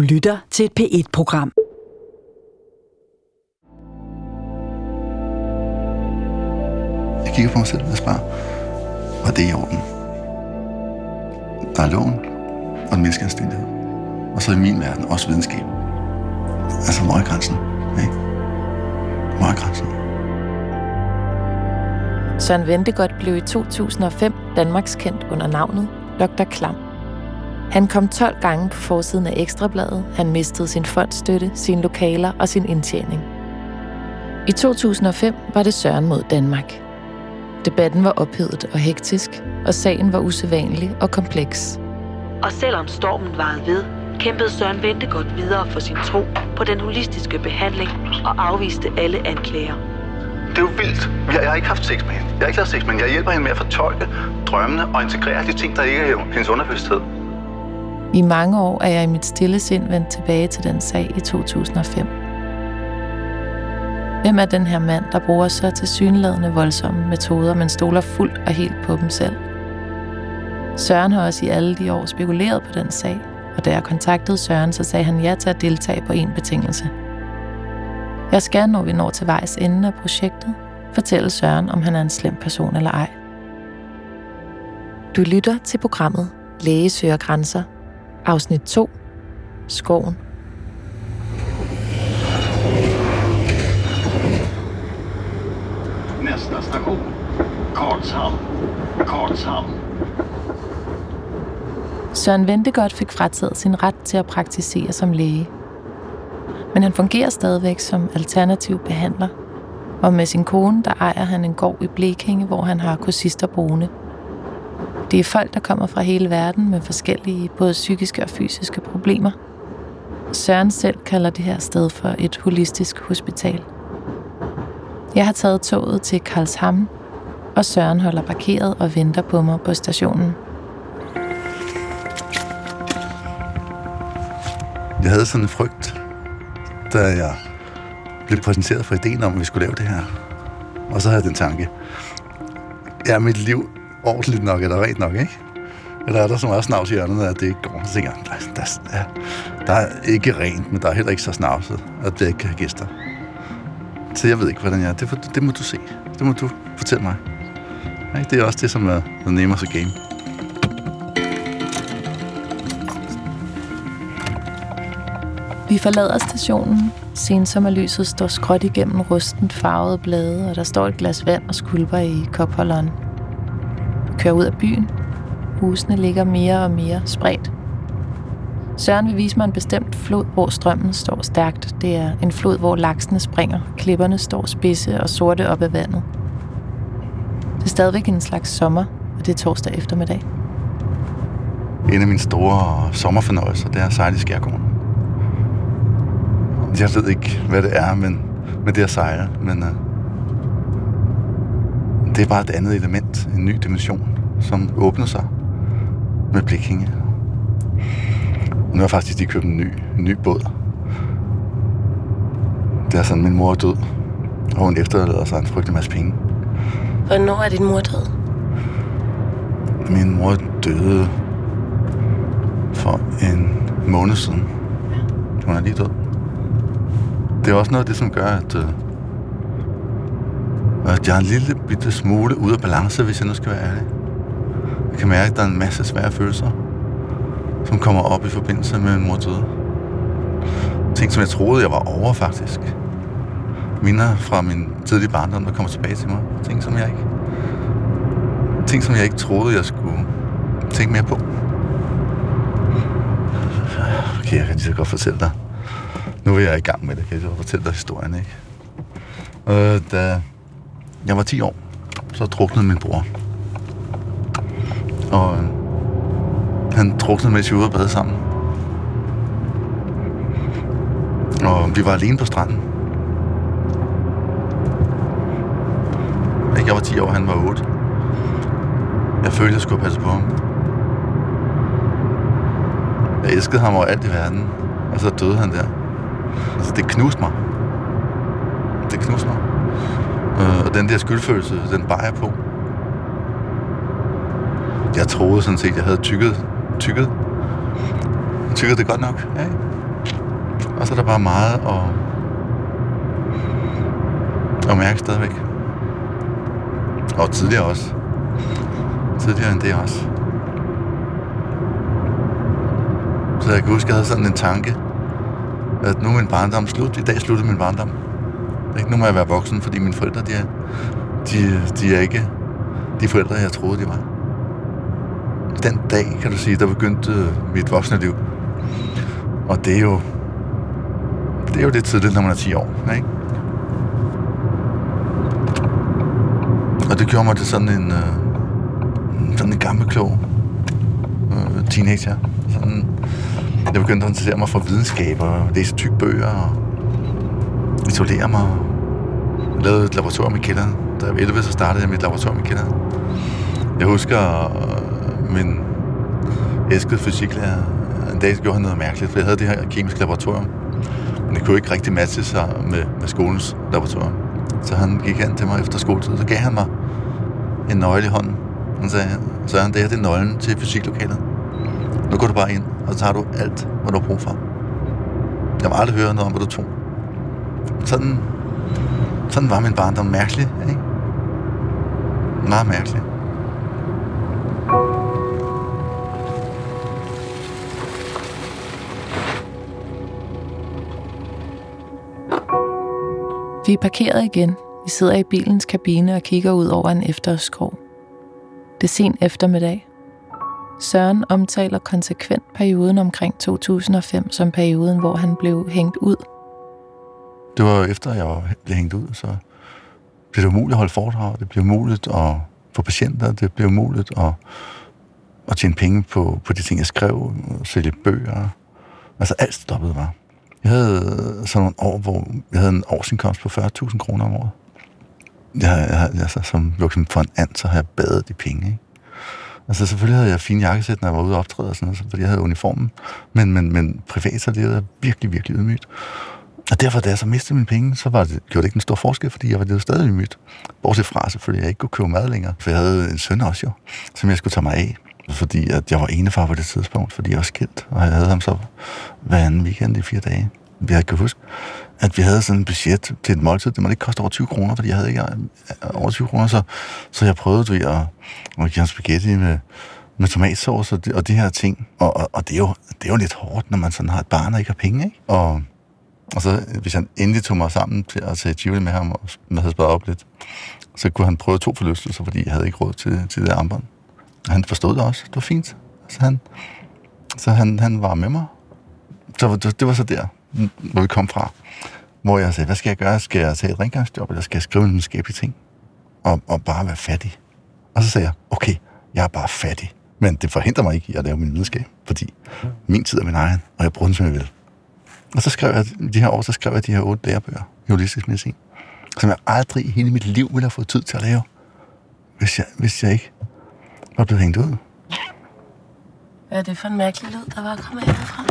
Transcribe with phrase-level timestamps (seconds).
[0.00, 1.52] Du lytter til et P1-program.
[7.24, 8.20] Jeg kigger på mig selv og spørger,
[9.24, 9.78] var det i orden?
[11.76, 12.14] Der er loven
[12.88, 13.66] og en menneskeanstændighed.
[14.34, 15.64] Og så i min verden også videnskab.
[16.88, 17.54] Altså, hvor er grænsen?
[18.02, 18.12] Ikke?
[19.36, 19.86] Hvor er grænsen?
[22.40, 25.88] Søren Ventegodt blev i 2005 Danmarks kendt under navnet
[26.20, 26.44] Dr.
[26.44, 26.89] Klam.
[27.70, 30.04] Han kom 12 gange på forsiden af Ekstrabladet.
[30.16, 33.22] Han mistede sin fondstøtte, sine lokaler og sin indtjening.
[34.48, 36.82] I 2005 var det Søren mod Danmark.
[37.64, 39.30] Debatten var ophedet og hektisk,
[39.66, 41.80] og sagen var usædvanlig og kompleks.
[42.42, 43.84] Og selvom stormen varede ved,
[44.18, 46.24] kæmpede Søren Ventegodt videre for sin tro
[46.56, 47.90] på den holistiske behandling
[48.24, 49.74] og afviste alle anklager.
[50.50, 51.10] Det er jo vildt.
[51.26, 52.30] Jeg, jeg har ikke haft sex med hende.
[52.30, 53.04] Jeg har ikke haft sex med hende.
[53.04, 54.08] Jeg hjælper hende med at fortolke
[54.46, 57.00] drømmene og integrere de ting, der ikke er i hendes underbevidsthed.
[58.14, 61.20] I mange år er jeg i mit stille sind vendt tilbage til den sag i
[61.20, 62.06] 2005.
[64.22, 68.52] Hvem er den her mand, der bruger så tilsyneladende voldsomme metoder, men stoler fuldt og
[68.52, 69.36] helt på dem selv?
[70.76, 73.20] Søren har også i alle de år spekuleret på den sag,
[73.56, 76.90] og da jeg kontaktede Søren, så sagde han ja til at deltage på en betingelse.
[78.32, 80.54] Jeg skal, når vi når til vejs ende af projektet,
[80.92, 83.10] fortælle Søren, om han er en slem person eller ej.
[85.16, 87.62] Du lytter til programmet Læge søger grænser,
[88.26, 88.90] afsnit 2,
[89.68, 90.16] Skoven.
[96.22, 96.98] Nästa station,
[97.74, 98.38] Karlshamn.
[98.98, 99.70] Karlshamn.
[102.14, 105.48] Søren Ventegodt fik frataget sin ret til at praktisere som læge.
[106.74, 109.28] Men han fungerer stadigvæk som alternativ behandler,
[110.02, 113.46] og med sin kone, der ejer han en gård i Blekinge, hvor han har kursister
[113.46, 113.88] boende.
[115.10, 119.30] Det er folk, der kommer fra hele verden med forskellige både psykiske og fysiske problemer.
[120.32, 123.64] Søren selv kalder det her sted for et holistisk hospital.
[125.14, 126.88] Jeg har taget toget til Karlshamn,
[127.56, 130.32] og Søren holder parkeret og venter på mig på stationen.
[135.02, 135.94] Jeg havde sådan en frygt,
[136.92, 137.34] da jeg
[138.26, 140.02] blev præsenteret for ideen om, at vi skulle lave det her.
[140.90, 141.68] Og så havde jeg den tanke,
[143.06, 145.38] er mit liv ordentligt nok, eller rent nok, ikke?
[146.08, 147.80] Eller er der så meget snavs i hjørnet, at det ikke går?
[147.84, 149.22] Så tænker jeg, der, der, der,
[149.66, 152.48] der er ikke rent, men der er heller ikke så snavset, at det ikke kan
[152.48, 152.86] have gæster.
[154.14, 154.92] Så jeg ved ikke, hvordan jeg er.
[154.92, 155.78] Det, det må du se.
[156.18, 157.14] Det må du fortælle mig.
[158.18, 158.30] Ikke?
[158.30, 159.90] Det er også det, som er the name of the game.
[165.68, 166.92] Vi forlader stationen.
[167.14, 171.98] Sensommerlyset står skråt igennem rusten farvede blade, og der står et glas vand og skulper
[171.98, 172.90] i kopholderen.
[174.20, 174.90] Kører ud af byen.
[175.60, 177.52] Husene ligger mere og mere spredt.
[178.76, 181.76] Søren vil vise mig en bestemt flod, hvor strømmen står stærkt.
[181.80, 183.60] Det er en flod, hvor laksene springer.
[183.76, 186.02] Klipperne står spidse og sorte op ad vandet.
[187.58, 188.84] Det er stadigvæk en slags sommer,
[189.18, 190.22] og det er torsdag eftermiddag.
[191.92, 194.60] En af mine store sommerfornøjelser, det er at sejle i skærgården.
[196.80, 198.22] Jeg ved ikke, hvad det er, men,
[198.64, 199.28] men det er at sejle.
[199.40, 199.89] Men uh,
[202.20, 204.08] det er bare et andet element, en ny dimension,
[204.40, 205.24] som åbner sig
[206.32, 206.88] med Blikkinge.
[208.74, 209.66] Nu har faktisk lige købt en ny,
[209.98, 210.50] en ny båd.
[212.90, 213.76] Det er sådan, min mor er død,
[214.56, 216.14] og hun efterlader sig en frygtelig masse penge.
[217.06, 218.10] Hvornår er din mor død?
[219.90, 221.08] Min mor døde
[222.72, 223.00] for
[223.32, 223.48] en
[223.88, 224.42] måned siden.
[225.46, 225.90] Hun er lige død.
[227.44, 228.66] Det er også noget af det, som gør, at,
[230.90, 233.62] og jeg er en lille bitte smule ude af balance, hvis jeg nu skal være
[233.62, 233.82] ærlig.
[234.90, 236.50] Jeg kan mærke, at der er en masse svære følelser,
[237.64, 239.44] som kommer op i forbindelse med min mor døde.
[240.94, 242.60] Ting, som jeg troede, jeg var over, faktisk.
[243.82, 246.18] Minder fra min tidlige barndom, der kommer tilbage til mig.
[246.44, 247.04] Ting, som jeg ikke...
[248.66, 250.06] Ting, som jeg ikke troede, jeg skulle
[250.70, 251.14] tænke mere på.
[254.20, 255.30] Okay, jeg kan lige så godt fortælle dig.
[256.24, 258.36] Nu er jeg i gang med det, kan jeg så fortælle dig historien, ikke?
[259.48, 260.20] Øh, da
[261.06, 261.54] jeg var 10 år,
[262.12, 263.04] så druknede min bror.
[265.12, 265.44] Og øh,
[266.72, 268.16] han druknede, mens vi var ude og bade sammen.
[271.44, 272.60] Og vi var alene på stranden.
[276.66, 277.64] Jeg var 10 år, han var 8.
[279.24, 280.22] Jeg følte, jeg skulle passe på ham.
[283.24, 284.44] Jeg elskede ham over alt i verden.
[284.94, 285.64] Og så døde han der.
[286.56, 287.32] Altså, det knuste mig.
[288.90, 289.59] Det knuste mig.
[290.40, 292.32] Øh, og den der skyldfølelse, den bar jeg på.
[294.96, 296.46] Jeg troede sådan set, jeg havde tykket,
[296.78, 297.10] tykket,
[298.54, 299.26] tykket det godt nok.
[299.36, 299.56] Ja, ikke?
[300.80, 301.82] Og så er der bare meget at,
[304.70, 305.42] at mærke stadigvæk.
[307.18, 307.94] Og tidligere også.
[309.18, 310.06] Tidligere end det også.
[313.40, 314.76] Så jeg kan huske, at jeg havde sådan en tanke,
[315.82, 316.96] at nu er min barndom slut.
[316.96, 317.90] I dag sluttede min barndom.
[318.78, 318.90] Ikke?
[318.90, 320.44] Nu må jeg være voksen, fordi mine forældre, de er,
[321.26, 322.28] de, de er ikke
[323.00, 323.98] de forældre, jeg troede, de var.
[325.62, 328.14] Den dag, kan du sige, der begyndte øh, mit voksne liv.
[329.48, 330.00] Og det er jo,
[331.48, 333.06] det er jo lidt tidligt, når man er 10 år, ikke?
[336.90, 340.18] Og det gjorde mig til sådan en, øh, sådan en gammel klog
[341.32, 342.16] øh, teenager.
[342.48, 342.86] Sådan,
[343.64, 346.69] jeg begyndte at interessere mig for videnskab og læse tyk bøger og
[347.90, 348.46] isolere mig.
[349.56, 350.76] Jeg lavede et laboratorium i kælderen.
[351.00, 352.74] Da jeg var 11, så startede jeg mit laboratorium i kælderen.
[353.78, 354.20] Jeg husker
[354.56, 355.60] øh, min
[356.70, 357.62] elskede fysiklærer.
[358.12, 360.48] En dag gjorde han noget mærkeligt, for jeg havde det her kemiske laboratorium.
[361.26, 364.12] Men det kunne ikke rigtig matche sig med, med skolens laboratorium.
[364.62, 366.66] Så han gik hen til mig efter skoletid, så gav han mig
[367.70, 368.36] en nøgle i hånden.
[368.80, 369.08] Han sagde,
[369.46, 371.18] så han, det her det er nøglen til fysiklokalet.
[372.10, 374.36] Nu går du bare ind, og så tager du alt, hvad du har brug for.
[375.62, 376.64] Jeg må aldrig høre noget om, hvad du tog.
[377.84, 378.18] Sådan,
[379.28, 380.80] sådan var min barndom mærkelig, ikke?
[382.48, 383.02] Meget mærkelig.
[393.66, 394.56] Vi er parkeret igen.
[394.84, 397.74] Vi sidder i bilens kabine og kigger ud over en efterårsskov.
[398.80, 399.86] Det er sen eftermiddag.
[400.80, 406.16] Søren omtaler konsekvent perioden omkring 2005 som perioden, hvor han blev hængt ud.
[407.56, 409.26] Det var efter, jeg blev hængt ud, så
[410.32, 411.36] blev det umuligt at holde foredrag.
[411.38, 412.36] Det blev umuligt at
[412.72, 413.32] få patienter.
[413.32, 414.32] Det blev umuligt at,
[415.48, 417.34] at tjene penge på, på de ting, jeg skrev.
[417.64, 418.48] Sælge bøger.
[419.18, 420.10] Altså alt stoppede bare.
[420.64, 424.50] Jeg havde sådan nogle år, hvor jeg havde en årsindkomst på 40.000 kroner om året.
[425.54, 428.78] Jeg, jeg, altså, som voksen for en and, så har jeg badet de penge, ikke?
[429.68, 431.98] Altså selvfølgelig havde jeg fine jakkesæt, når jeg var ude og optræde og sådan noget,
[431.98, 432.90] fordi jeg havde uniformen.
[433.32, 435.88] Men, men, men privat, så levede jeg virkelig, virkelig ydmygt.
[436.70, 438.80] Og derfor, da jeg så mistede mine penge, så var det, gjorde det ikke en
[438.80, 440.38] stor forskel, fordi jeg var det stadig mit.
[440.82, 442.54] Bortset fra selvfølgelig, at jeg ikke kunne købe mad længere.
[442.58, 443.70] For jeg havde en søn også jo,
[444.14, 444.96] som jeg skulle tage mig af.
[445.30, 447.86] Fordi at jeg var enefar på det tidspunkt, fordi jeg var skilt.
[447.90, 448.56] Og jeg havde ham så
[449.20, 450.50] hver anden weekend i fire dage.
[450.88, 451.40] Jeg kan huske,
[452.00, 453.70] at vi havde sådan en budget til et måltid.
[453.70, 456.46] Det måtte ikke koste over 20 kroner, fordi jeg havde ikke øh, over 20 kroner.
[456.46, 456.62] Så,
[457.10, 457.96] så jeg prøvede du at,
[458.58, 459.58] at give ham spaghetti med,
[460.18, 461.88] med tomatsauce og de, og de her ting.
[461.98, 464.20] Og, og, og det, er jo, det er jo lidt hårdt, når man sådan har
[464.20, 465.20] et barn og ikke har penge, ikke?
[465.28, 465.62] Og,
[466.36, 469.20] og så, hvis han endelig tog mig sammen til at tage Tivoli med ham, og
[469.50, 470.26] jeg havde op lidt,
[470.96, 473.82] så kunne han prøve to forlystelser, fordi jeg havde ikke råd til, til det armbånd.
[474.48, 475.22] Og han forstod det også.
[475.26, 475.76] Det var fint.
[476.08, 476.40] Så han,
[477.36, 478.44] så han, han var med mig.
[479.38, 480.26] Så det, var så der,
[480.76, 481.50] hvor vi kom fra.
[482.22, 483.20] Hvor jeg sagde, hvad skal jeg gøre?
[483.20, 485.54] Skal jeg tage et rengøringsjob, eller skal jeg skrive en videnskabelig ting?
[486.24, 487.36] Og, og bare være fattig.
[487.94, 488.74] Og så sagde jeg, okay,
[489.14, 489.92] jeg er bare fattig.
[490.18, 492.34] Men det forhindrer mig ikke i at lave min videnskab, fordi
[492.86, 494.50] min tid er min egen, og jeg bruger den, som jeg vil.
[495.36, 497.90] Og så skrev jeg, de her år, så skrev jeg de her otte lærebøger i
[497.90, 498.54] holistisk medicin,
[499.20, 501.42] som jeg aldrig i hele mit liv ville have fået tid til at lave,
[502.38, 503.32] hvis jeg, hvis jeg ikke
[504.18, 504.76] var blevet hængt ud.
[506.48, 508.42] Hvad er det for en mærkelig lyd, der var kommet herfra?
[508.42, 508.48] Nå,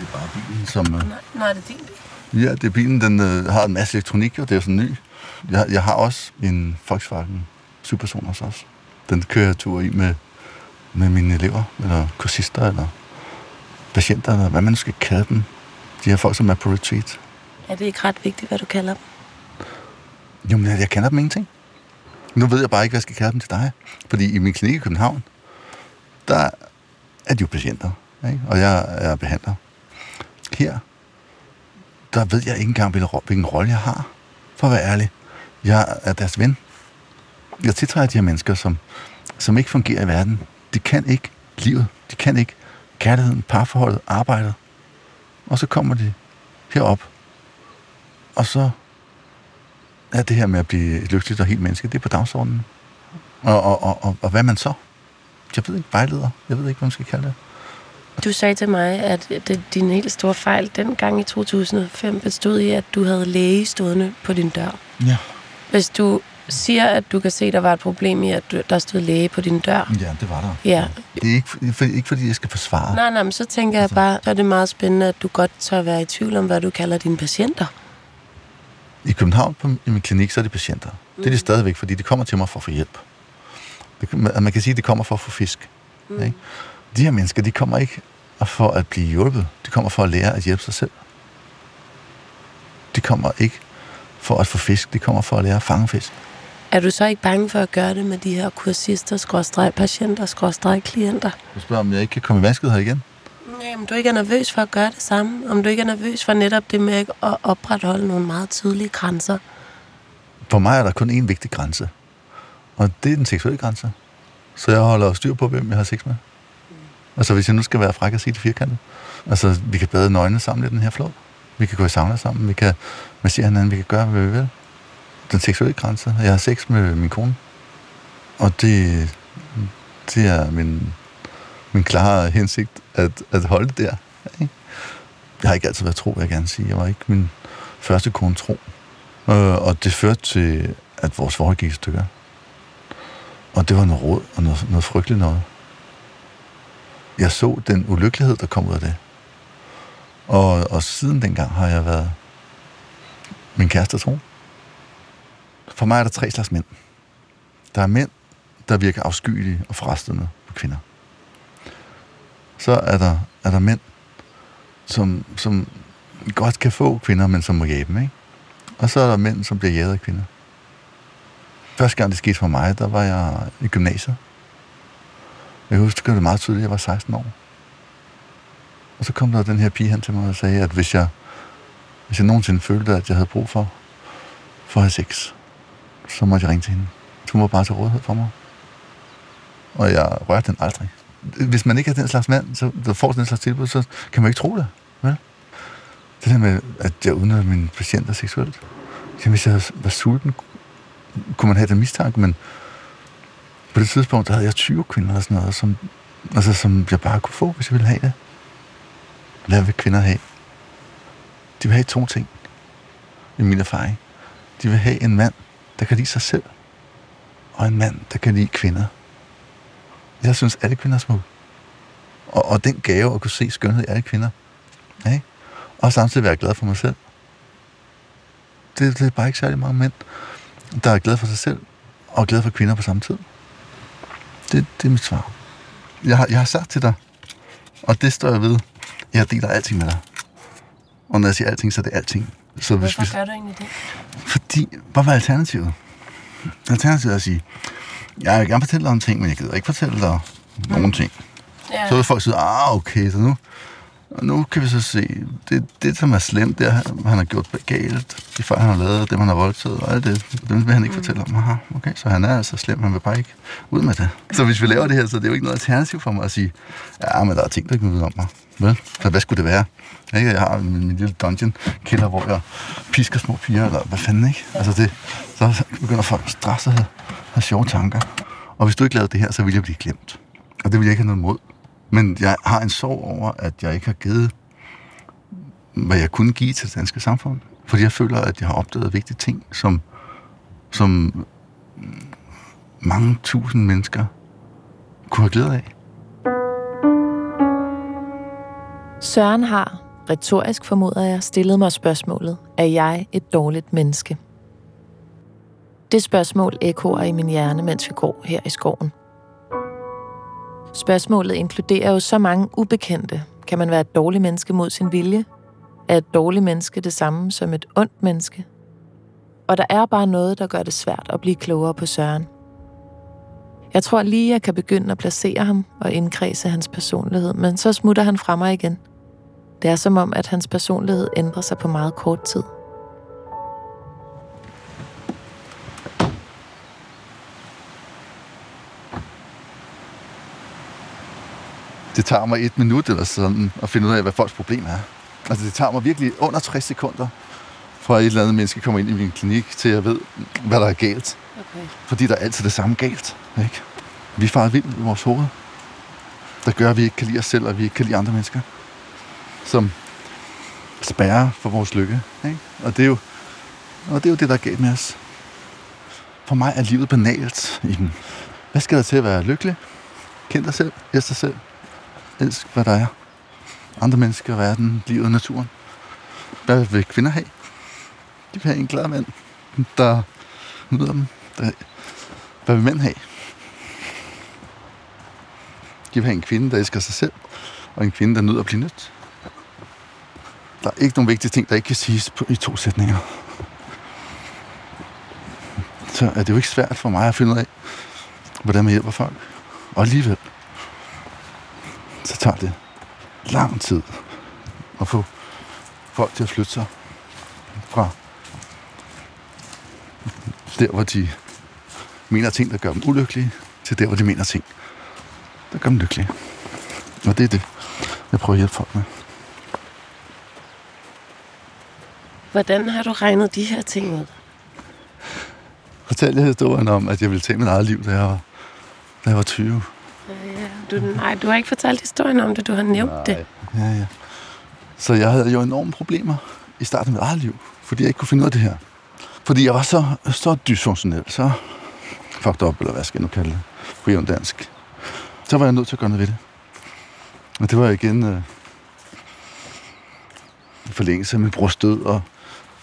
[0.00, 0.94] det er bare bilen, som...
[0.94, 1.02] Øh,
[1.34, 2.42] Nå, er det din bil?
[2.42, 4.94] ja, det er bilen, den øh, har en masse elektronik, og det er sådan ny.
[5.50, 7.46] Jeg, jeg har også en Volkswagen
[7.82, 8.44] Superson også.
[8.44, 8.64] også.
[9.10, 10.14] Den kører jeg tur i med,
[10.94, 12.86] med mine elever, eller kursister, eller
[13.94, 15.42] patienter, eller hvad man nu skal kalde dem.
[16.04, 17.20] De her folk, som er på retreat.
[17.68, 19.02] Er det ikke ret vigtigt, hvad du kalder dem?
[20.50, 21.48] Jo, men jeg kender dem ingenting.
[22.34, 23.70] Nu ved jeg bare ikke, hvad jeg skal kalde dem til dig.
[24.10, 25.22] Fordi i min klinik i København,
[26.28, 26.50] der
[27.26, 27.90] er de jo patienter,
[28.26, 28.40] ikke?
[28.48, 29.54] og jeg er behandler.
[30.58, 30.78] Her,
[32.14, 34.06] der ved jeg ikke engang, hvilken rolle jeg har,
[34.56, 35.10] for at være ærlig.
[35.64, 36.56] Jeg er deres ven.
[37.64, 38.78] Jeg tiltræder de her mennesker, som,
[39.38, 40.40] som ikke fungerer i verden.
[40.74, 41.86] De kan ikke livet.
[42.10, 42.54] De kan ikke
[42.98, 44.54] kærligheden, parforholdet, arbejdet.
[45.50, 46.12] Og så kommer de
[46.74, 47.08] herop.
[48.36, 48.70] Og så
[50.12, 52.64] er det her med at blive et lykkeligt og helt menneske, det er på dagsordenen.
[53.42, 54.72] Og, og, og, og, og hvad man så?
[55.56, 56.30] Jeg ved ikke, vejleder.
[56.48, 57.34] Jeg ved ikke, hvad man skal kalde det.
[58.24, 62.70] Du sagde til mig, at det, din helt store fejl dengang i 2005 bestod i,
[62.70, 64.78] at du havde læge stående på din dør.
[65.06, 65.16] Ja.
[65.70, 66.20] Hvis du
[66.52, 69.28] siger, at du kan se, at der var et problem i, at der stod læge
[69.28, 69.92] på din dør.
[70.00, 70.54] Ja, det var der.
[70.64, 70.88] Ja.
[71.14, 72.94] Det er ikke, for, ikke fordi, jeg skal forsvare.
[72.94, 75.50] Nej, nej, men så tænker jeg bare, så er det meget spændende, at du godt
[75.60, 77.66] tør være i tvivl om, hvad du kalder dine patienter.
[79.04, 80.90] I København på i min klinik, så er det patienter.
[81.16, 82.98] Det er de stadigvæk, fordi de kommer til mig for at få hjælp.
[84.00, 85.68] Det, man kan sige, at de kommer for at få fisk.
[86.08, 86.22] Mm.
[86.22, 86.36] Ikke?
[86.96, 88.00] De her mennesker, de kommer ikke
[88.44, 89.46] for at blive hjulpet.
[89.66, 90.90] De kommer for at lære at hjælpe sig selv.
[93.02, 93.60] kommer ikke
[94.18, 96.12] for at få fisk, de kommer for at lære at fange fisk.
[96.72, 100.26] Er du så ikke bange for at gøre det med de her kursister, skråstreg patienter,
[100.26, 101.30] skråstreg klienter?
[101.54, 103.02] Du spørger, om jeg ikke kan komme i vanskelighed her igen?
[103.58, 105.50] Nej, om du ikke er nervøs for at gøre det samme.
[105.50, 108.88] Om du ikke er nervøs for netop det med ikke at opretholde nogle meget tydelige
[108.88, 109.38] grænser.
[110.50, 111.88] For mig er der kun én vigtig grænse.
[112.76, 113.90] Og det er den seksuelle grænse.
[114.54, 116.14] Så jeg holder styr på, hvem jeg har sex med.
[117.16, 118.78] Altså, hvis jeg nu skal være fræk og sige det firkantet.
[119.30, 121.10] Altså, vi kan bade nøgne sammen i den her flod.
[121.58, 122.48] Vi kan gå i sauna sammen.
[122.48, 122.74] Vi kan
[123.22, 123.70] massere hinanden.
[123.70, 124.48] Vi kan gøre, hvad vi vil.
[125.32, 126.14] Den seksuelle grænse.
[126.20, 127.36] Jeg har sex med min kone.
[128.38, 129.08] Og det,
[130.14, 130.92] det er min,
[131.72, 133.94] min klare hensigt at, at holde det der.
[134.40, 134.54] Ikke?
[135.42, 136.68] Jeg har ikke altid været tro, vil jeg gerne sige.
[136.68, 137.30] Jeg var ikke min
[137.80, 138.58] første kone tro.
[139.28, 142.02] Øh, og det førte til, at vores forhold gik i stykker.
[143.54, 145.42] Og det var noget råd og noget, noget frygteligt noget.
[147.18, 148.94] Jeg så den ulykkelighed, der kom ud af det.
[150.28, 152.10] Og, og siden dengang har jeg været
[153.56, 154.18] min kæreste tro.
[155.80, 156.64] For mig er der tre slags mænd.
[157.74, 158.10] Der er mænd,
[158.68, 160.76] der virker afskyelige og frastende på kvinder.
[162.58, 163.80] Så er der, er der mænd,
[164.86, 165.68] som, som
[166.34, 168.10] godt kan få kvinder, men som må jage dem, ikke?
[168.78, 170.22] Og så er der mænd, som bliver jaget af kvinder.
[171.76, 174.16] Første gang det skete for mig, der var jeg i gymnasiet.
[175.70, 177.26] Jeg husker det meget tydeligt, jeg var 16 år.
[178.98, 181.08] Og så kom der den her pige hen til mig og sagde, at hvis jeg,
[182.06, 183.72] hvis jeg nogensinde følte, at jeg havde brug for,
[184.66, 185.32] for at have sex,
[186.18, 186.86] så måtte jeg ringe til hende.
[187.32, 188.28] Hun var bare til rådighed for mig.
[189.74, 190.88] Og jeg rørte den aldrig.
[191.20, 194.22] Hvis man ikke er den slags mand, så der får den slags tilbud, så kan
[194.22, 194.66] man ikke tro det.
[195.02, 195.16] Vel?
[196.24, 198.60] Det der med, at jeg udnytter mine patienter seksuelt.
[199.20, 200.34] Jamen, hvis jeg var sulten,
[201.36, 202.34] kunne man have den mistanke, men
[203.74, 205.76] på det tidspunkt, der havde jeg 20 kvinder eller sådan noget, som,
[206.34, 208.12] altså, som jeg bare kunne få, hvis jeg ville have det.
[209.46, 210.18] Hvad vil kvinder have?
[211.62, 212.28] De vil have to ting,
[213.38, 213.98] i min erfaring.
[214.62, 215.34] De vil have en mand,
[215.80, 216.42] der kan lide sig selv,
[217.52, 218.84] og en mand, der kan lide kvinder.
[220.22, 221.24] Jeg synes, alle kvinder er smukke.
[222.26, 224.30] Og, og den gave at kunne se skønhed i alle kvinder.
[225.06, 225.22] Ikke?
[225.78, 226.94] Og samtidig være glad for mig selv.
[228.78, 229.92] Det, det er bare ikke særlig mange mænd,
[230.84, 231.60] der er glad for sig selv,
[232.08, 233.18] og glad for kvinder på samme tid.
[234.52, 235.32] Det, det er mit svar.
[236.04, 236.92] Jeg har, jeg har sagt til dig,
[237.82, 238.58] og det står jeg ved,
[239.12, 239.98] jeg deler alting med dig.
[241.08, 242.34] Og når jeg siger alting, så er det alting.
[242.60, 243.66] Så hvis, Hvorfor gør du egentlig det?
[244.26, 245.72] Fordi, hvad var alternativet?
[246.70, 247.42] Alternativet er at sige,
[248.20, 250.20] jeg vil gerne fortælle dig om ting, men jeg gider ikke fortælle dig
[250.58, 250.72] mm.
[250.72, 251.12] nogen ting.
[251.72, 251.88] Ja.
[251.88, 253.36] Så vil folk sige, ah, okay, så nu,
[254.10, 257.24] og nu kan vi så se, det, det som er slemt, det er, han har
[257.24, 260.66] gjort galt, de fejl, han har lavet, dem han har voldtaget, og alt det, dem
[260.66, 261.02] vil han ikke mm.
[261.02, 261.34] fortælle om.
[261.34, 263.34] Aha, okay, så han er altså slem, han vil bare ikke
[263.70, 264.08] ud med det.
[264.32, 266.24] Så hvis vi laver det her, så det er jo ikke noget alternativ for mig
[266.24, 266.52] at sige,
[267.14, 268.26] ja, men der er ting, der ikke vide om mig.
[268.58, 268.80] Vel?
[269.02, 269.64] Så hvad skulle det være?
[270.16, 270.30] Ikke?
[270.30, 272.40] Jeg har min, min lille dungeon kælder, hvor jeg
[272.92, 274.44] pisker små piger, eller hvad fanden, ikke?
[274.54, 274.92] Altså det,
[275.36, 276.86] så begynder folk at stresse og have,
[277.32, 278.00] have sjove tanker.
[278.58, 280.20] Og hvis du ikke lavede det her, så ville jeg blive glemt.
[280.64, 281.38] Og det vil jeg ikke have noget mod.
[281.90, 284.30] Men jeg har en sorg over, at jeg ikke har givet,
[285.74, 287.40] hvad jeg kunne give til det danske samfund.
[287.64, 289.80] Fordi jeg føler, at jeg har opdaget vigtige ting, som,
[290.70, 291.12] som
[292.80, 294.04] mange tusind mennesker
[295.10, 295.74] kunne have glæde af.
[299.00, 304.16] Søren har, retorisk formoder jeg, stillet mig spørgsmålet, er jeg et dårligt menneske?
[305.92, 308.92] Det spørgsmål ekkoer i min hjerne, mens vi går her i skoven.
[310.72, 313.22] Spørgsmålet inkluderer jo så mange ubekendte.
[313.46, 315.24] Kan man være et dårligt menneske mod sin vilje?
[315.88, 318.46] Er et dårligt menneske det samme som et ondt menneske?
[319.48, 322.26] Og der er bare noget, der gør det svært at blive klogere på Søren.
[323.74, 327.72] Jeg tror lige, jeg kan begynde at placere ham og indkredse hans personlighed, men så
[327.72, 328.78] smutter han fra mig igen.
[329.62, 332.42] Det er som om, at hans personlighed ændrer sig på meget kort tid.
[341.96, 344.78] Det tager mig et minut eller sådan at finde ud af, hvad folks problem er.
[345.30, 347.06] Altså det tager mig virkelig under 60 sekunder,
[347.80, 349.98] fra et eller andet menneske kommer ind i min klinik, til jeg ved,
[350.42, 351.16] hvad der er galt.
[351.40, 351.66] Okay.
[351.86, 353.16] Fordi der er altid det samme galt.
[353.38, 353.62] Ikke?
[354.16, 355.24] Vi farer vildt i vores hoved,
[356.44, 358.12] der gør, at vi ikke kan lide os selv, og vi ikke kan lide andre
[358.12, 358.40] mennesker.
[359.44, 359.70] Som
[360.82, 362.00] spærrer for vores lykke.
[362.24, 362.38] Ikke?
[362.64, 362.96] Og, det er jo,
[363.90, 364.96] og det er jo det, der er galt med os.
[366.24, 367.62] For mig er livet banalt.
[368.52, 369.54] Hvad skal der til at være lykkelig?
[370.28, 371.34] Kend dig selv, elsk dig selv,
[372.20, 372.86] Elsk, hvad der er.
[373.80, 375.50] Andre mennesker, verden, livet, naturen.
[376.44, 377.24] Hvad vil kvinder have?
[378.34, 379.06] De vil have en glad mand,
[379.78, 380.02] der
[380.70, 381.06] nyder dem.
[381.38, 381.50] Der,
[382.44, 382.94] hvad vil mænd have?
[385.94, 387.12] De vil have en kvinde, der elsker sig selv,
[387.76, 388.92] og en kvinde, der nyder at blive nødt.
[390.62, 392.96] Der er ikke nogen vigtige ting, der ikke kan siges på, i to sætninger.
[395.88, 397.46] Så er det jo ikke svært for mig at finde ud af,
[398.42, 399.12] hvordan man hjælper folk.
[399.76, 400.16] Og alligevel,
[402.20, 402.52] tager det
[403.24, 403.82] lang tid
[404.80, 405.04] at få
[405.92, 406.64] folk til at flytte sig
[407.68, 407.88] fra
[410.58, 411.08] der, hvor de
[412.08, 413.30] mener ting, der gør dem ulykkelige,
[413.64, 414.44] til der, hvor de mener ting,
[415.52, 416.08] der gør dem lykkelige.
[417.06, 417.42] Og det er det,
[418.12, 418.82] jeg prøver at hjælpe folk med.
[422.32, 424.06] Hvordan har du regnet de her ting ud?
[425.84, 428.18] Fortæl jeg historien om, at jeg ville tage mit eget liv, da jeg var,
[429.04, 429.62] da jeg var 20.
[430.70, 433.04] Du, nej, du har ikke fortalt historien om det, du har nævnt nej.
[433.04, 433.26] det.
[433.54, 433.86] Ja, ja.
[434.76, 436.14] Så jeg havde jo enorme problemer
[436.60, 438.54] i starten af mit eget liv, fordi jeg ikke kunne finde ud af det her.
[439.24, 441.30] Fordi jeg var så, så dysfunktionel, så
[442.10, 443.38] fucked up, eller hvad skal jeg nu kalde det,
[443.84, 444.50] på jævn dansk.
[445.28, 446.16] Så var jeg nødt til at gøre noget ved det.
[447.40, 448.22] Og det var igen øh,
[450.66, 452.02] forlængelse af min brors død, og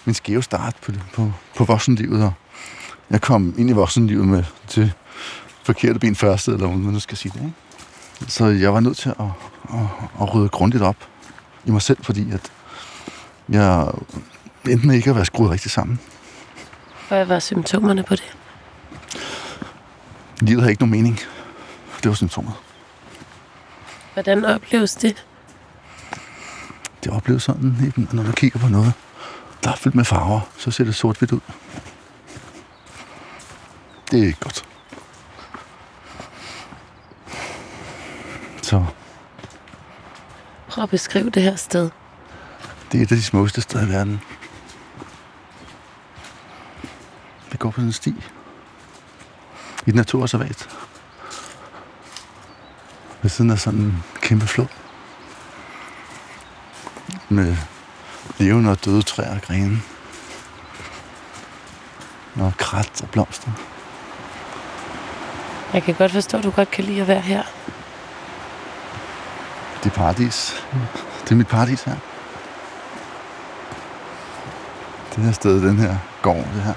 [0.06, 2.24] min skæve start på, på, på voksenlivet.
[2.24, 2.34] Og
[3.10, 4.94] jeg kom ind i voksenlivet med til
[5.64, 7.40] forkerte ben første, eller hvad man nu skal sige det.
[7.40, 7.54] Ikke?
[8.28, 9.26] Så jeg var nødt til at,
[9.74, 9.80] at,
[10.22, 10.96] at rydde grundigt op
[11.66, 12.52] i mig selv, fordi at
[13.50, 13.92] jeg
[14.70, 16.00] endte med ikke at være skruet rigtig sammen.
[17.08, 18.38] Hvad var symptomerne på det?
[20.42, 21.20] Livet havde ikke nogen mening.
[22.04, 22.54] Det var symptomet.
[24.14, 25.26] Hvordan opleves det?
[27.04, 28.94] Det opleves sådan, når du kigger på noget,
[29.64, 31.40] der er fyldt med farver, så ser det sort-hvidt ud.
[34.12, 34.67] Det er ikke godt.
[38.68, 38.86] Så
[40.68, 41.90] Prøv at beskrive det her sted.
[42.92, 44.22] det er et af de smukkeste steder i verden.
[47.52, 48.10] Vi går på sådan en sti.
[49.86, 50.70] I et naturreservat.
[53.22, 54.68] Ved siden af sådan en kæmpe flod.
[57.30, 57.56] Med
[58.38, 59.82] levende og døde træer og grene.
[62.36, 63.52] Og krat og blomster.
[65.74, 67.44] Jeg kan godt forstå, at du godt kan lide at være her.
[69.88, 70.66] Det er paradis.
[71.24, 71.96] Det er mit paradis her.
[75.16, 76.74] Det her sted, den her gård, det her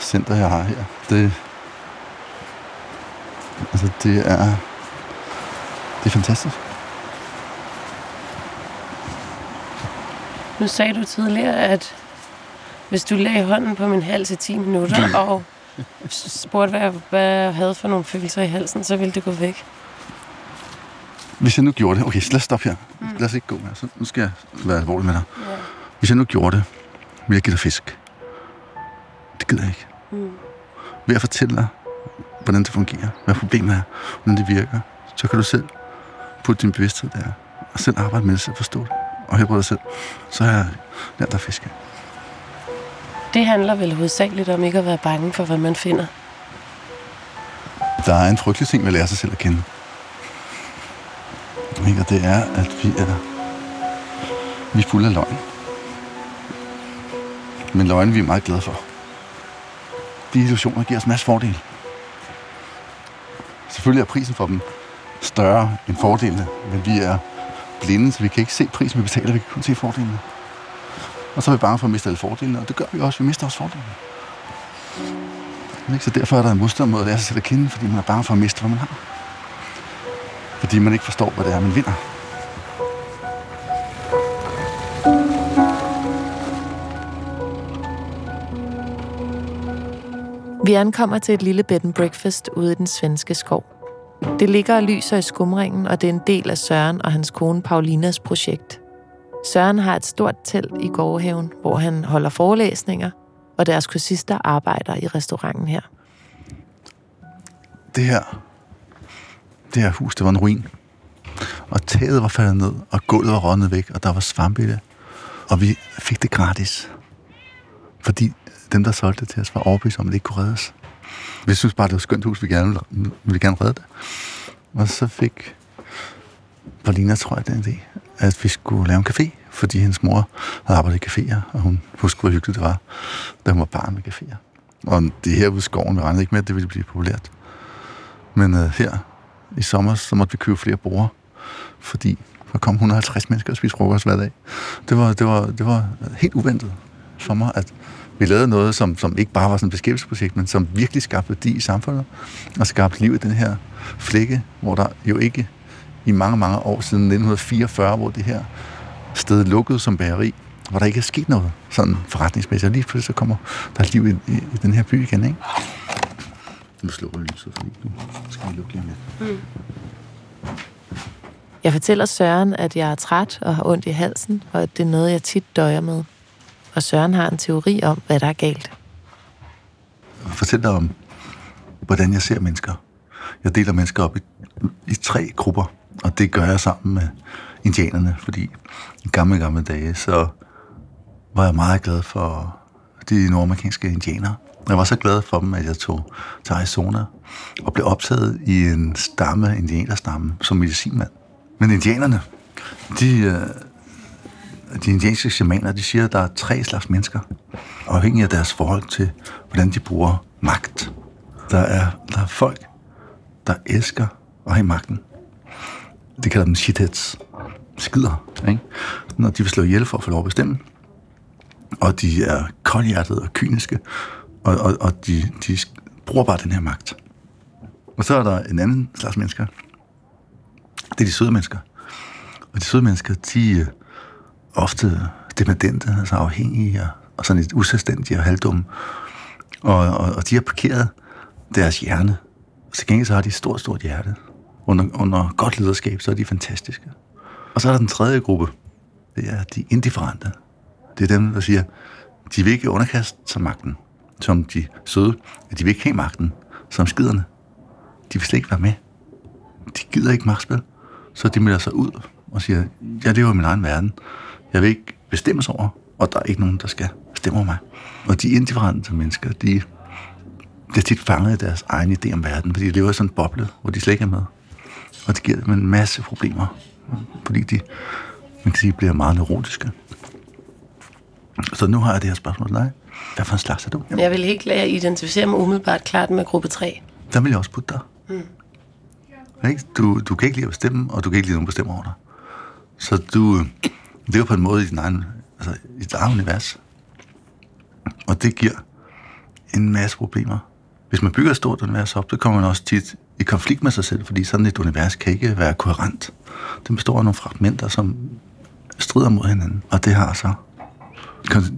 [0.00, 1.32] center, jeg har her, det,
[3.72, 4.46] altså det er,
[5.98, 6.56] det er fantastisk.
[10.60, 11.94] Nu sagde du tidligere, at
[12.88, 15.42] hvis du lagde hånden på min hals i 10 minutter og
[16.08, 19.30] spurgte, hvad jeg, hvad jeg havde for nogle følelser i halsen, så ville det gå
[19.30, 19.64] væk.
[21.44, 22.76] Hvis jeg nu gjorde det, okay, så lad os stoppe her.
[23.00, 23.06] Mm.
[23.18, 23.74] Lad os ikke gå mere.
[23.74, 24.30] Så nu skal jeg
[24.64, 25.22] være alvorlig med dig.
[25.38, 25.56] Ja.
[25.98, 26.64] Hvis jeg nu gjorde det,
[27.28, 27.98] ville jeg give dig fisk.
[29.38, 29.86] Det gider jeg ikke.
[30.10, 30.30] Mm.
[31.06, 31.66] Ved at fortælle dig,
[32.44, 33.80] hvordan det fungerer, hvad problemet er,
[34.24, 34.80] hvordan det virker,
[35.16, 35.64] så kan du selv
[36.44, 37.32] putte din bevidsthed der,
[37.72, 38.88] og selv arbejde med det, selv forstå det,
[39.28, 39.78] og helbrede dig selv.
[40.30, 40.66] Så har jeg
[41.18, 41.68] lært dig at fiske.
[43.34, 46.06] Det handler vel hovedsageligt om ikke at være bange for, hvad man finder.
[48.06, 49.62] Der er en frygtelig ting ved at lære sig selv at kende.
[51.88, 52.00] Ikke?
[52.00, 53.16] Og det er, at vi er,
[54.74, 55.38] vi er fulde af løgn.
[57.72, 58.80] Men løgn vi er meget glade for.
[60.34, 61.58] De illusioner giver os en masse fordele.
[63.68, 64.60] Selvfølgelig er prisen for dem
[65.20, 67.18] større end fordelene, men vi er
[67.80, 70.18] blinde, så vi kan ikke se prisen, vi betaler, vi kan kun se fordelene.
[71.36, 73.18] Og så er vi bange for at miste alle fordelene, og det gør vi også,
[73.18, 73.84] vi mister også fordelene.
[75.92, 76.04] Ikke?
[76.04, 77.98] Så derfor er der en modstand mod at lære sig selv at kende, fordi man
[77.98, 79.13] er bange for at miste, hvad man har.
[80.64, 81.92] Fordi man ikke forstår, hvad det er, man vinder.
[90.66, 93.64] Vi ankommer til et lille bed and breakfast ude i den svenske skov.
[94.38, 97.30] Det ligger og lyser i skumringen, og det er en del af Søren og hans
[97.30, 98.80] kone Paulinas projekt.
[99.52, 103.10] Søren har et stort telt i gårdhaven, hvor han holder forelæsninger,
[103.58, 105.80] og deres kursister arbejder i restauranten her.
[107.96, 108.43] Det her,
[109.74, 110.66] det her hus, det var en ruin.
[111.70, 114.66] Og taget var faldet ned, og gulvet var rådnet væk, og der var svampe i
[114.66, 114.78] det.
[115.50, 116.90] Og vi fik det gratis.
[118.00, 118.32] Fordi
[118.72, 120.74] dem, der solgte det til os, var overbevist om, at det ikke kunne reddes.
[121.46, 123.72] Vi synes bare, det var et skønt hus, vi gerne ville, vi ville gerne redde
[123.72, 123.84] det.
[124.74, 125.56] Og så fik
[126.84, 130.28] Paulina, tror jeg, den idé, at vi skulle lave en café, fordi hendes mor
[130.64, 132.80] havde arbejdet i caféer, og hun huskede, hvor hyggeligt det var,
[133.46, 134.36] da hun var barn med caféer.
[134.86, 137.30] Og det her ude i skoven, vi regnede ikke med, at det ville blive populært.
[138.34, 138.98] Men øh, her
[139.56, 141.08] i sommer, så måtte vi købe flere borer,
[141.80, 142.18] fordi
[142.52, 144.30] der kom 150 mennesker og spiste frokost hver dag.
[144.88, 145.84] Det var, det var, det var
[146.16, 146.72] helt uventet
[147.18, 147.74] for mig, at
[148.18, 151.28] vi lavede noget, som, som ikke bare var sådan et beskæftigelsesprojekt, men som virkelig skabte
[151.28, 152.04] værdi i samfundet,
[152.60, 153.56] og skabte liv i den her
[153.98, 155.48] flække, hvor der jo ikke
[156.06, 158.44] i mange, mange år siden 1944, hvor det her
[159.14, 160.34] sted lukkede som bageri,
[160.70, 162.68] hvor der ikke er sket noget sådan forretningsmæssigt.
[162.68, 163.36] Og lige pludselig så kommer
[163.76, 165.36] der liv i, i, i den her by igen, ikke?
[166.84, 167.90] Nu slukker jeg lyset, fordi nu
[168.30, 169.40] skal vi lukke lige om lidt.
[171.64, 174.82] Jeg fortæller Søren, at jeg er træt og har ondt i halsen, og at det
[174.82, 176.04] er noget, jeg tit døjer med.
[176.74, 178.70] Og Søren har en teori om, hvad der er galt.
[180.26, 180.90] fortælle dig om,
[181.80, 182.72] hvordan jeg ser mennesker.
[183.44, 184.20] Jeg deler mennesker op i,
[184.86, 185.72] i tre grupper,
[186.04, 187.08] og det gør jeg sammen med
[187.64, 188.50] indianerne, fordi
[189.04, 190.28] i gamle, gamle dage, så
[191.34, 192.56] var jeg meget glad for
[193.10, 194.34] de nordamerikanske indianere.
[194.68, 196.12] Jeg var så glad for dem, at jeg tog
[196.44, 197.04] til Arizona
[197.62, 201.10] og blev optaget i en stamme, indianerstamme, som medicinmand.
[201.60, 202.20] Men indianerne,
[203.00, 207.20] de, øh, de indianske shamaner, de siger, at der er tre slags mennesker,
[207.86, 209.10] afhængig af deres forhold til,
[209.48, 210.92] hvordan de bruger magt.
[211.50, 212.58] Der er, der er folk,
[213.46, 214.06] der elsker
[214.46, 215.00] at have magten.
[216.22, 217.16] Det kalder dem shitheads.
[217.78, 218.60] Skider, ikke?
[219.16, 220.58] Når de vil slå ihjel for at få lov at bestemme.
[221.80, 223.78] Og de er koldhjertede og kyniske,
[224.44, 225.58] og, og, og de, de
[226.06, 226.96] bruger bare den her magt.
[227.96, 229.46] Og så er der en anden slags mennesker.
[230.76, 231.58] Det er de søde mennesker.
[232.52, 233.66] Og de søde mennesker, de er
[234.54, 235.00] ofte
[235.38, 238.64] dependente, altså afhængige og, og sådan lidt uselvstændige og halvdumme.
[239.62, 240.88] Og, og, og de har parkeret
[241.54, 242.16] deres hjerne.
[242.72, 244.14] Til gengæld så har de et stort, stort hjerte.
[244.66, 246.90] Under, under godt lederskab, så er de fantastiske.
[247.54, 248.46] Og så er der den tredje gruppe.
[249.16, 250.32] Det er de indifferente.
[250.98, 251.62] Det er dem, der siger,
[252.36, 253.76] de vil ikke underkaste sig magten,
[254.20, 255.14] som de søde.
[255.58, 256.32] De vil ikke have magten,
[256.70, 257.24] som skiderne.
[258.12, 258.72] De vil slet ikke være med.
[259.66, 260.60] De gider ikke magtspil.
[261.14, 262.00] Så de melder sig ud
[262.32, 262.64] og siger,
[263.04, 263.92] jeg lever i min egen verden.
[264.52, 267.56] Jeg vil ikke bestemmes over, og der er ikke nogen, der skal bestemme over mig.
[268.08, 269.60] Og de indifferente mennesker, de
[270.68, 273.14] bliver tit fanget i deres egen idé om verden, fordi de lever i sådan en
[273.14, 274.22] boble, hvor de slet ikke er med.
[275.06, 276.56] Og det giver dem en masse problemer,
[277.26, 277.60] fordi de,
[278.44, 279.70] man kan sige, bliver meget neurotiske.
[281.52, 282.70] Så nu har jeg det her spørgsmål til dig.
[283.16, 283.82] Hvad for en slags er du?
[283.98, 286.82] Jeg vil ikke lade identificere mig umiddelbart klart med gruppe 3.
[287.12, 287.80] Der vil jeg også putte dig.
[288.08, 289.48] Mm.
[289.48, 289.62] Ikke?
[289.76, 291.74] Du, du kan ikke lide at bestemme, og du kan ikke lide, at nogen bestemmer
[291.74, 291.92] over dig.
[292.78, 293.70] Så du øh,
[294.06, 295.04] lever på en måde i, din egen,
[295.38, 296.58] altså, i dit eget univers.
[298.06, 298.52] Og det giver
[299.54, 300.38] en masse problemer.
[300.88, 303.70] Hvis man bygger et stort univers op, så kommer man også tit i konflikt med
[303.70, 306.12] sig selv, fordi sådan et univers kan ikke være koherent.
[306.68, 307.96] Det består af nogle fragmenter, som
[308.78, 309.62] strider mod hinanden.
[309.70, 310.32] Og det har så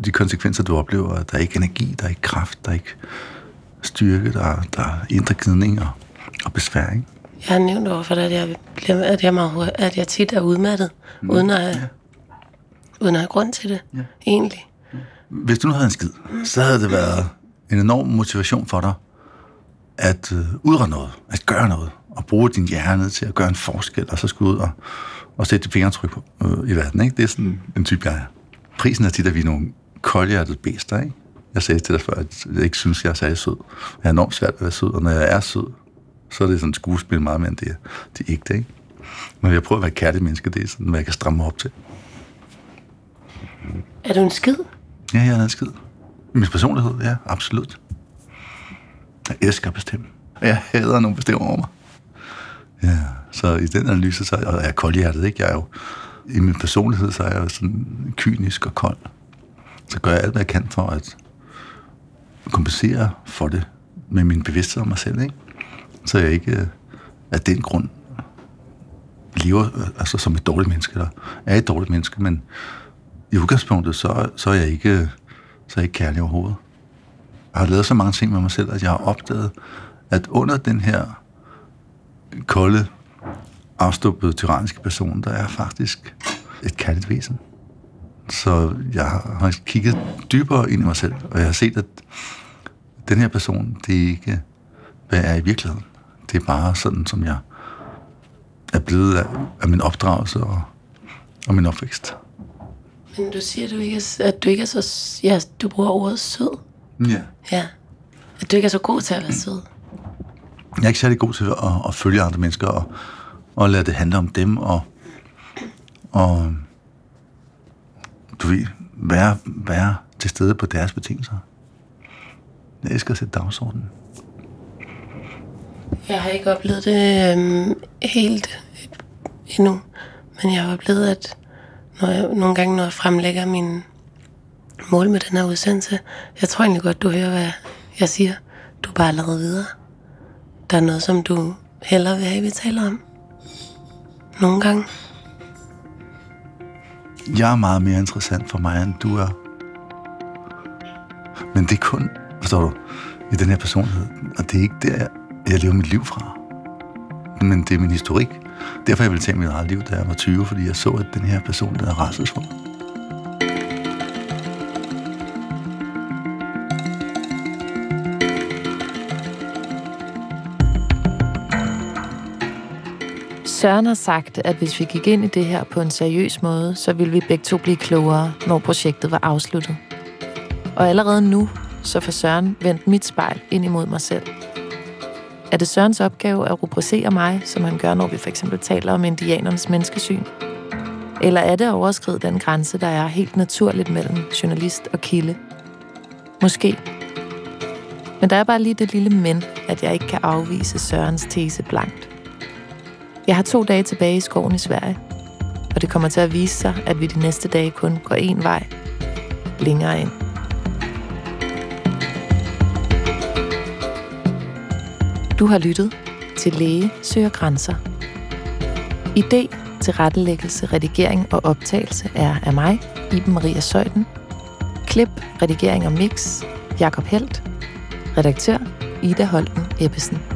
[0.04, 2.74] de konsekvenser, du oplever, at der er ikke energi, der er ikke kraft, der er
[2.74, 2.94] ikke
[3.82, 5.88] styrke, der, er- der er indre gnidning og,
[6.44, 6.90] og besvær.
[6.90, 7.06] Ikke?
[7.48, 10.32] Jeg har nævnt overfor dig, at jeg, bliver, at jeg, meget, hurtigt- at jeg tit
[10.32, 10.90] er udmattet,
[11.22, 11.30] mm.
[11.30, 11.80] uden, at, ja.
[13.00, 14.00] uden at have grund til det, ja.
[14.26, 14.66] egentlig.
[15.28, 16.10] Hvis du nu havde en skid,
[16.44, 17.28] så havde det været
[17.70, 18.92] en enorm motivation for dig
[19.98, 23.54] at øh, udrette noget, at gøre noget, og bruge din hjerne til at gøre en
[23.54, 24.70] forskel, og så skulle ud og,
[25.38, 27.00] og sætte dit fingeraftryk på, øh, i verden.
[27.00, 27.16] Ikke?
[27.16, 28.20] Det er sådan en type, jeg er.
[28.78, 29.66] Prisen er tit, at vi er nogle
[30.02, 31.00] koldhjertede bæster.
[31.00, 31.12] Ikke?
[31.54, 33.56] Jeg sagde til dig før, at jeg ikke synes, jeg er særlig sød.
[34.02, 35.66] Jeg er enormt svært at være sød, og når jeg er sød,
[36.30, 38.54] så er det sådan et skuespil meget mere end det, er- det er ægte.
[38.54, 38.66] Ikke?
[39.40, 41.36] Men jeg prøver at være et kærligt menneske, det er sådan, hvad jeg kan stramme
[41.36, 41.70] mig op til.
[44.04, 44.56] Er du en skid?
[45.14, 45.66] Ja, jeg er en skid.
[46.32, 47.78] Min personlighed, ja, absolut.
[49.28, 50.06] Jeg elsker at bestemme.
[50.40, 51.66] Jeg hader nogen bestemmer over mig.
[52.82, 52.98] Ja,
[53.30, 55.42] så i den analyse, så og jeg er koldhjertet, ikke?
[55.42, 55.64] Jeg er jo,
[56.28, 58.96] i min personlighed, så er jeg sådan kynisk og kold.
[59.88, 61.16] Så gør jeg alt, hvad jeg kan for at
[62.52, 63.66] kompensere for det
[64.10, 65.34] med min bevidsthed om mig selv, ikke?
[66.06, 66.66] Så jeg ikke øh,
[67.30, 67.88] af den grund
[69.36, 71.08] lever altså som et dårligt menneske, eller
[71.46, 72.42] er et dårligt menneske, men
[73.32, 75.10] i udgangspunktet, så, så er jeg ikke,
[75.68, 76.56] så er jeg ikke kærlig overhovedet.
[77.54, 79.50] Jeg har lavet så mange ting med mig selv, at jeg har opdaget,
[80.10, 81.22] at under den her
[82.46, 82.86] kolde,
[83.78, 86.14] afstuppede, tyranniske person, der er faktisk
[86.62, 87.38] et kærligt væsen.
[88.30, 89.04] Så jeg
[89.40, 89.98] har kigget
[90.32, 91.84] dybere ind i mig selv, og jeg har set, at
[93.08, 94.40] den her person, det er ikke,
[95.08, 95.84] hvad er i virkeligheden.
[96.32, 97.36] Det er bare sådan, som jeg
[98.72, 99.26] er blevet af,
[99.62, 100.62] af min opdragelse og,
[101.48, 102.16] og min opvækst.
[103.18, 105.20] Men du siger, du ikke er, at du ikke er så...
[105.22, 106.58] Ja, du bruger ordet sød.
[107.08, 107.20] Ja.
[107.52, 107.66] Ja.
[108.40, 109.60] At du ikke er så god til at være sød.
[110.76, 112.92] Jeg er ikke særlig god til at, at følge andre mennesker og,
[113.56, 114.80] og lade det handle om dem og,
[116.12, 116.52] og
[118.42, 121.38] du ved, være, være til stede på deres betingelser.
[122.84, 123.90] Jeg elsker at sætte dagsordenen.
[126.08, 128.64] Jeg har ikke oplevet det øhm, helt
[129.46, 129.80] endnu.
[130.42, 131.36] Men jeg har oplevet, at
[132.00, 133.82] når jeg, nogle gange, når jeg fremlægger min
[134.90, 135.98] mål med den her udsendelse,
[136.40, 137.50] jeg tror egentlig godt, du hører, hvad
[138.00, 138.32] jeg siger.
[138.82, 139.64] Du er bare allerede videre.
[140.70, 143.05] Der er noget, som du hellere vil have, vi taler om.
[144.40, 144.84] Nogle gange.
[147.38, 149.28] jeg er meget mere interessant for mig, end du er.
[151.54, 152.72] Men det er kun, forstår du,
[153.32, 154.06] i den her personlighed.
[154.38, 155.06] Og det er ikke der,
[155.48, 156.38] jeg lever mit liv fra.
[157.40, 158.28] Men det er min historik.
[158.86, 161.06] Derfor jeg ville tage mit eget liv, da jeg var 20, fordi jeg så, at
[161.14, 162.65] den her person, der er rasselsfuld.
[173.56, 176.74] Søren har sagt, at hvis vi gik ind i det her på en seriøs måde,
[176.74, 179.76] så ville vi begge to blive klogere, når projektet var afsluttet.
[180.76, 181.48] Og allerede nu,
[181.82, 184.22] så får Søren vendt mit spejl ind imod mig selv.
[185.52, 188.92] Er det Sørens opgave at rubricere mig, som han gør, når vi for eksempel taler
[188.92, 190.22] om indianernes menneskesyn?
[191.22, 195.36] Eller er det at overskride den grænse, der er helt naturligt mellem journalist og kilde?
[196.42, 196.78] Måske.
[198.20, 201.62] Men der er bare lige det lille men, at jeg ikke kan afvise Sørens tese
[201.62, 202.15] blankt.
[203.26, 204.98] Jeg har to dage tilbage i skoven i Sverige,
[205.74, 208.42] og det kommer til at vise sig, at vi de næste dage kun går én
[208.42, 208.66] vej
[209.60, 210.10] længere ind.
[215.38, 215.96] Du har lyttet
[216.38, 217.74] til Læge søger grænser.
[219.18, 222.80] Idé til rettelæggelse, redigering og optagelse er af mig,
[223.12, 224.06] Iben Maria Søjden.
[224.86, 225.08] Klip,
[225.42, 226.42] redigering og mix,
[226.80, 227.42] Jakob Helt.
[228.16, 228.58] Redaktør,
[229.02, 230.35] Ida Holten Ebbesen.